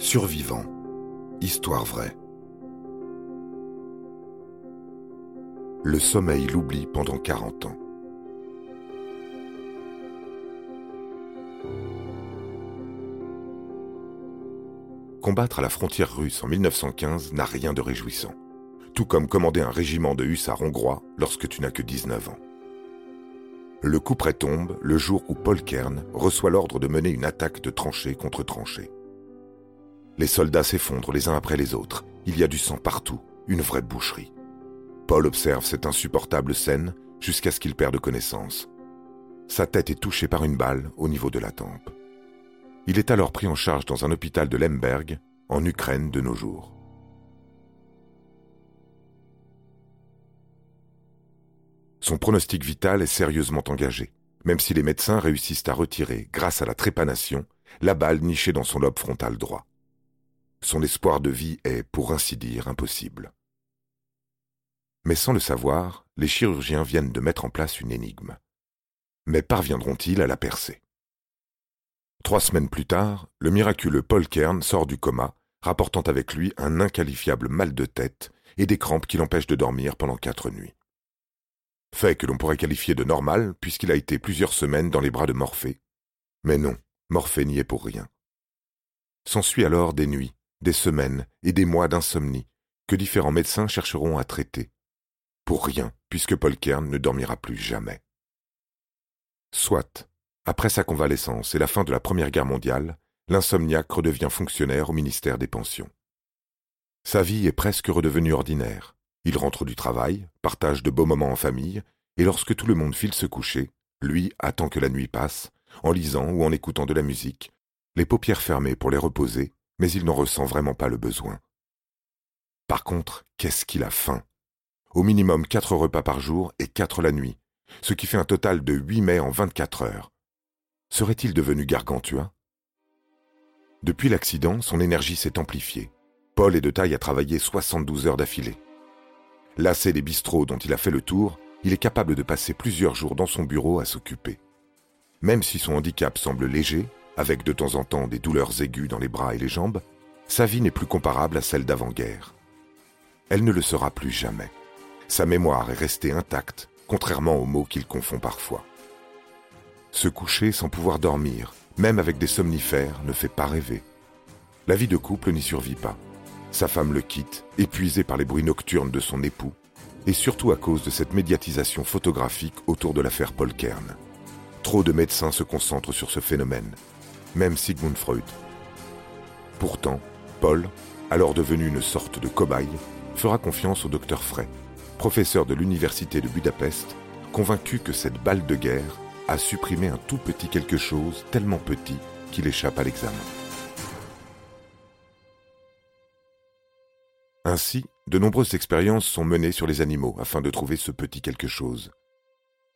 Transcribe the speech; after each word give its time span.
Survivant. 0.00 0.62
Histoire 1.40 1.84
vraie. 1.84 2.16
Le 5.82 5.98
sommeil 5.98 6.46
l'oublie 6.46 6.86
pendant 6.86 7.18
40 7.18 7.66
ans. 7.66 7.76
Combattre 15.20 15.58
à 15.58 15.62
la 15.62 15.68
frontière 15.68 16.16
russe 16.16 16.44
en 16.44 16.46
1915 16.46 17.32
n'a 17.32 17.44
rien 17.44 17.72
de 17.72 17.80
réjouissant, 17.80 18.34
tout 18.94 19.04
comme 19.04 19.26
commander 19.26 19.62
un 19.62 19.70
régiment 19.70 20.14
de 20.14 20.24
hussards 20.24 20.62
hongrois 20.62 21.02
lorsque 21.16 21.48
tu 21.48 21.60
n'as 21.60 21.72
que 21.72 21.82
19 21.82 22.28
ans. 22.28 22.38
Le 23.82 23.98
coup 23.98 24.14
près 24.14 24.32
tombe 24.32 24.78
le 24.80 24.96
jour 24.96 25.24
où 25.28 25.34
Paul 25.34 25.60
Kern 25.60 26.04
reçoit 26.14 26.50
l'ordre 26.50 26.78
de 26.78 26.86
mener 26.86 27.10
une 27.10 27.24
attaque 27.24 27.60
de 27.62 27.70
tranchée 27.70 28.14
contre 28.14 28.44
tranchée. 28.44 28.92
Les 30.18 30.26
soldats 30.26 30.64
s'effondrent 30.64 31.12
les 31.12 31.28
uns 31.28 31.36
après 31.36 31.56
les 31.56 31.74
autres. 31.74 32.04
Il 32.26 32.36
y 32.36 32.42
a 32.42 32.48
du 32.48 32.58
sang 32.58 32.76
partout, 32.76 33.20
une 33.46 33.60
vraie 33.60 33.82
boucherie. 33.82 34.32
Paul 35.06 35.26
observe 35.26 35.64
cette 35.64 35.86
insupportable 35.86 36.56
scène 36.56 36.92
jusqu'à 37.20 37.52
ce 37.52 37.60
qu'il 37.60 37.76
perde 37.76 37.98
connaissance. 37.98 38.68
Sa 39.46 39.66
tête 39.66 39.90
est 39.90 40.00
touchée 40.00 40.26
par 40.26 40.42
une 40.44 40.56
balle 40.56 40.90
au 40.96 41.08
niveau 41.08 41.30
de 41.30 41.38
la 41.38 41.52
tempe. 41.52 41.90
Il 42.88 42.98
est 42.98 43.12
alors 43.12 43.30
pris 43.30 43.46
en 43.46 43.54
charge 43.54 43.86
dans 43.86 44.04
un 44.04 44.10
hôpital 44.10 44.48
de 44.48 44.56
Lemberg, 44.56 45.20
en 45.48 45.64
Ukraine 45.64 46.10
de 46.10 46.20
nos 46.20 46.34
jours. 46.34 46.74
Son 52.00 52.18
pronostic 52.18 52.64
vital 52.64 53.02
est 53.02 53.06
sérieusement 53.06 53.64
engagé, 53.68 54.12
même 54.44 54.60
si 54.60 54.74
les 54.74 54.82
médecins 54.82 55.20
réussissent 55.20 55.68
à 55.68 55.74
retirer, 55.74 56.28
grâce 56.32 56.60
à 56.60 56.66
la 56.66 56.74
trépanation, 56.74 57.46
la 57.80 57.94
balle 57.94 58.20
nichée 58.20 58.52
dans 58.52 58.64
son 58.64 58.78
lobe 58.78 58.98
frontal 58.98 59.36
droit. 59.36 59.64
Son 60.60 60.82
espoir 60.82 61.20
de 61.20 61.30
vie 61.30 61.58
est, 61.64 61.82
pour 61.84 62.12
ainsi 62.12 62.36
dire, 62.36 62.68
impossible. 62.68 63.32
Mais 65.04 65.14
sans 65.14 65.32
le 65.32 65.40
savoir, 65.40 66.04
les 66.16 66.28
chirurgiens 66.28 66.82
viennent 66.82 67.12
de 67.12 67.20
mettre 67.20 67.44
en 67.44 67.50
place 67.50 67.80
une 67.80 67.92
énigme. 67.92 68.36
Mais 69.26 69.42
parviendront-ils 69.42 70.20
à 70.20 70.26
la 70.26 70.36
percer? 70.36 70.82
Trois 72.24 72.40
semaines 72.40 72.68
plus 72.68 72.86
tard, 72.86 73.28
le 73.38 73.50
miraculeux 73.50 74.02
Paul 74.02 74.26
Kern 74.26 74.62
sort 74.62 74.86
du 74.86 74.98
coma, 74.98 75.34
rapportant 75.62 76.02
avec 76.02 76.34
lui 76.34 76.52
un 76.56 76.80
inqualifiable 76.80 77.48
mal 77.48 77.74
de 77.74 77.86
tête 77.86 78.32
et 78.56 78.66
des 78.66 78.78
crampes 78.78 79.06
qui 79.06 79.16
l'empêchent 79.16 79.46
de 79.46 79.54
dormir 79.54 79.96
pendant 79.96 80.16
quatre 80.16 80.50
nuits. 80.50 80.74
Fait 81.94 82.16
que 82.16 82.26
l'on 82.26 82.36
pourrait 82.36 82.56
qualifier 82.56 82.94
de 82.94 83.04
normal 83.04 83.54
puisqu'il 83.60 83.92
a 83.92 83.94
été 83.94 84.18
plusieurs 84.18 84.52
semaines 84.52 84.90
dans 84.90 85.00
les 85.00 85.10
bras 85.10 85.26
de 85.26 85.32
Morphée. 85.32 85.80
Mais 86.44 86.58
non, 86.58 86.76
Morphée 87.08 87.44
n'y 87.44 87.58
est 87.58 87.64
pour 87.64 87.84
rien. 87.84 88.08
S'ensuit 89.26 89.64
alors 89.64 89.94
des 89.94 90.06
nuits, 90.06 90.34
des 90.60 90.72
semaines 90.72 91.26
et 91.42 91.52
des 91.52 91.64
mois 91.64 91.88
d'insomnie 91.88 92.46
que 92.86 92.96
différents 92.96 93.32
médecins 93.32 93.68
chercheront 93.68 94.18
à 94.18 94.24
traiter. 94.24 94.70
Pour 95.44 95.66
rien, 95.66 95.92
puisque 96.08 96.36
Paul 96.36 96.56
Kern 96.56 96.88
ne 96.88 96.98
dormira 96.98 97.36
plus 97.36 97.56
jamais. 97.56 98.02
Soit, 99.54 100.08
après 100.44 100.68
sa 100.68 100.84
convalescence 100.84 101.54
et 101.54 101.58
la 101.58 101.66
fin 101.66 101.84
de 101.84 101.92
la 101.92 102.00
Première 102.00 102.30
Guerre 102.30 102.46
mondiale, 102.46 102.98
l'insomniaque 103.28 103.90
redevient 103.92 104.28
fonctionnaire 104.30 104.90
au 104.90 104.92
ministère 104.92 105.38
des 105.38 105.46
Pensions. 105.46 105.90
Sa 107.04 107.22
vie 107.22 107.46
est 107.46 107.52
presque 107.52 107.86
redevenue 107.86 108.32
ordinaire. 108.32 108.96
Il 109.24 109.36
rentre 109.36 109.64
du 109.64 109.76
travail, 109.76 110.28
partage 110.42 110.82
de 110.82 110.90
beaux 110.90 111.06
moments 111.06 111.30
en 111.30 111.36
famille, 111.36 111.82
et 112.16 112.24
lorsque 112.24 112.54
tout 112.54 112.66
le 112.66 112.74
monde 112.74 112.94
file 112.94 113.14
se 113.14 113.26
coucher, 113.26 113.70
lui 114.02 114.32
attend 114.38 114.68
que 114.68 114.80
la 114.80 114.88
nuit 114.88 115.08
passe, 115.08 115.50
en 115.82 115.92
lisant 115.92 116.28
ou 116.28 116.44
en 116.44 116.52
écoutant 116.52 116.86
de 116.86 116.94
la 116.94 117.02
musique, 117.02 117.52
les 117.96 118.06
paupières 118.06 118.42
fermées 118.42 118.76
pour 118.76 118.90
les 118.90 118.96
reposer, 118.96 119.52
mais 119.78 119.90
il 119.90 120.04
n'en 120.04 120.14
ressent 120.14 120.44
vraiment 120.44 120.74
pas 120.74 120.88
le 120.88 120.96
besoin. 120.96 121.40
Par 122.66 122.84
contre, 122.84 123.24
qu'est-ce 123.36 123.64
qu'il 123.64 123.82
a 123.82 123.90
faim? 123.90 124.22
Au 124.94 125.02
minimum 125.02 125.46
quatre 125.46 125.74
repas 125.74 126.02
par 126.02 126.20
jour 126.20 126.52
et 126.58 126.66
quatre 126.66 127.02
la 127.02 127.12
nuit, 127.12 127.38
ce 127.82 127.94
qui 127.94 128.06
fait 128.06 128.16
un 128.16 128.24
total 128.24 128.64
de 128.64 128.74
huit 128.74 129.00
mets 129.00 129.20
en 129.20 129.30
vingt-quatre 129.30 129.82
heures. 129.82 130.10
Serait-il 130.90 131.34
devenu 131.34 131.66
gargantua? 131.66 132.32
Depuis 133.82 134.08
l'accident, 134.08 134.60
son 134.60 134.80
énergie 134.80 135.16
s'est 135.16 135.38
amplifiée. 135.38 135.90
Paul 136.34 136.56
est 136.56 136.60
de 136.60 136.70
taille 136.70 136.94
à 136.94 136.98
travailler 136.98 137.38
72 137.38 138.06
heures 138.06 138.16
d'affilée. 138.16 138.56
Lassé 139.56 139.92
des 139.92 140.02
bistrots 140.02 140.46
dont 140.46 140.58
il 140.58 140.72
a 140.72 140.76
fait 140.76 140.90
le 140.90 141.02
tour, 141.02 141.38
il 141.64 141.72
est 141.72 141.78
capable 141.78 142.14
de 142.14 142.22
passer 142.22 142.54
plusieurs 142.54 142.94
jours 142.94 143.14
dans 143.14 143.26
son 143.26 143.44
bureau 143.44 143.80
à 143.80 143.84
s'occuper. 143.84 144.38
Même 145.20 145.42
si 145.42 145.58
son 145.58 145.74
handicap 145.74 146.16
semble 146.16 146.46
léger, 146.46 146.88
avec 147.18 147.42
de 147.42 147.52
temps 147.52 147.74
en 147.74 147.82
temps 147.82 148.06
des 148.06 148.20
douleurs 148.20 148.62
aiguës 148.62 148.88
dans 148.88 149.00
les 149.00 149.08
bras 149.08 149.34
et 149.34 149.38
les 149.38 149.48
jambes, 149.48 149.82
sa 150.28 150.46
vie 150.46 150.60
n'est 150.60 150.70
plus 150.70 150.86
comparable 150.86 151.36
à 151.36 151.42
celle 151.42 151.64
d'avant-guerre. 151.64 152.32
Elle 153.28 153.42
ne 153.42 153.50
le 153.50 153.60
sera 153.60 153.90
plus 153.90 154.12
jamais. 154.12 154.50
Sa 155.08 155.26
mémoire 155.26 155.68
est 155.70 155.74
restée 155.74 156.12
intacte, 156.12 156.70
contrairement 156.86 157.36
aux 157.36 157.44
mots 157.44 157.66
qu'il 157.68 157.86
confond 157.86 158.20
parfois. 158.20 158.64
Se 159.90 160.06
coucher 160.06 160.52
sans 160.52 160.68
pouvoir 160.68 161.00
dormir, 161.00 161.54
même 161.76 161.98
avec 161.98 162.18
des 162.18 162.28
somnifères, 162.28 163.02
ne 163.04 163.12
fait 163.12 163.28
pas 163.28 163.46
rêver. 163.46 163.82
La 164.68 164.76
vie 164.76 164.88
de 164.88 164.96
couple 164.96 165.32
n'y 165.32 165.42
survit 165.42 165.74
pas. 165.74 165.96
Sa 166.52 166.68
femme 166.68 166.92
le 166.92 167.00
quitte, 167.00 167.44
épuisée 167.58 168.04
par 168.04 168.16
les 168.16 168.24
bruits 168.24 168.44
nocturnes 168.44 168.92
de 168.92 169.00
son 169.00 169.24
époux, 169.24 169.52
et 170.06 170.12
surtout 170.12 170.52
à 170.52 170.56
cause 170.56 170.84
de 170.84 170.90
cette 170.90 171.14
médiatisation 171.14 171.82
photographique 171.82 172.54
autour 172.68 172.94
de 172.94 173.00
l'affaire 173.00 173.32
Paul 173.32 173.52
Kern. 173.54 173.96
Trop 174.62 174.84
de 174.84 174.92
médecins 174.92 175.32
se 175.32 175.42
concentrent 175.42 175.92
sur 175.92 176.10
ce 176.10 176.20
phénomène, 176.20 176.74
même 177.34 177.56
Sigmund 177.56 177.96
Freud. 177.96 178.24
Pourtant, 179.58 180.00
Paul, 180.40 180.68
alors 181.10 181.34
devenu 181.34 181.66
une 181.66 181.82
sorte 181.82 182.18
de 182.18 182.28
cobaye, 182.28 182.68
fera 183.14 183.38
confiance 183.38 183.84
au 183.84 183.88
docteur 183.88 184.22
Frey, 184.22 184.48
professeur 184.98 185.46
de 185.46 185.54
l'université 185.54 186.20
de 186.20 186.28
Budapest, 186.28 186.94
convaincu 187.32 187.78
que 187.78 187.92
cette 187.92 188.22
balle 188.22 188.46
de 188.46 188.54
guerre 188.54 188.98
a 189.26 189.38
supprimé 189.38 189.88
un 189.88 189.98
tout 189.98 190.18
petit 190.18 190.48
quelque 190.48 190.76
chose 190.76 191.24
tellement 191.30 191.58
petit 191.58 191.96
qu'il 192.30 192.46
échappe 192.46 192.78
à 192.78 192.84
l'examen. 192.84 193.14
Ainsi, 197.44 197.84
de 198.06 198.18
nombreuses 198.18 198.54
expériences 198.54 199.06
sont 199.06 199.24
menées 199.24 199.52
sur 199.52 199.66
les 199.66 199.80
animaux 199.80 200.14
afin 200.18 200.42
de 200.42 200.50
trouver 200.50 200.76
ce 200.76 200.90
petit 200.90 201.22
quelque 201.22 201.48
chose. 201.48 201.90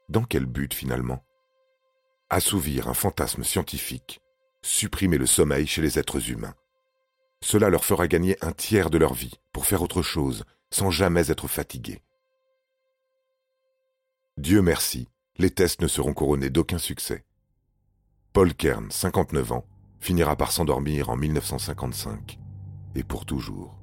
Dans 0.08 0.24
quel 0.24 0.46
but 0.46 0.72
finalement? 0.72 1.22
Assouvir 2.30 2.88
un 2.88 2.94
fantasme 2.94 3.44
scientifique 3.44 4.21
supprimer 4.62 5.18
le 5.18 5.26
sommeil 5.26 5.66
chez 5.66 5.82
les 5.82 5.98
êtres 5.98 6.30
humains. 6.30 6.54
Cela 7.42 7.68
leur 7.68 7.84
fera 7.84 8.06
gagner 8.08 8.36
un 8.40 8.52
tiers 8.52 8.90
de 8.90 8.98
leur 8.98 9.14
vie 9.14 9.34
pour 9.52 9.66
faire 9.66 9.82
autre 9.82 10.02
chose, 10.02 10.44
sans 10.70 10.90
jamais 10.90 11.30
être 11.30 11.48
fatigués. 11.48 12.02
Dieu 14.38 14.62
merci, 14.62 15.08
les 15.36 15.50
tests 15.50 15.82
ne 15.82 15.88
seront 15.88 16.14
couronnés 16.14 16.50
d'aucun 16.50 16.78
succès. 16.78 17.24
Paul 18.32 18.54
Kern, 18.54 18.90
59 18.90 19.52
ans, 19.52 19.66
finira 20.00 20.36
par 20.36 20.52
s'endormir 20.52 21.10
en 21.10 21.16
1955, 21.16 22.38
et 22.94 23.02
pour 23.02 23.26
toujours. 23.26 23.81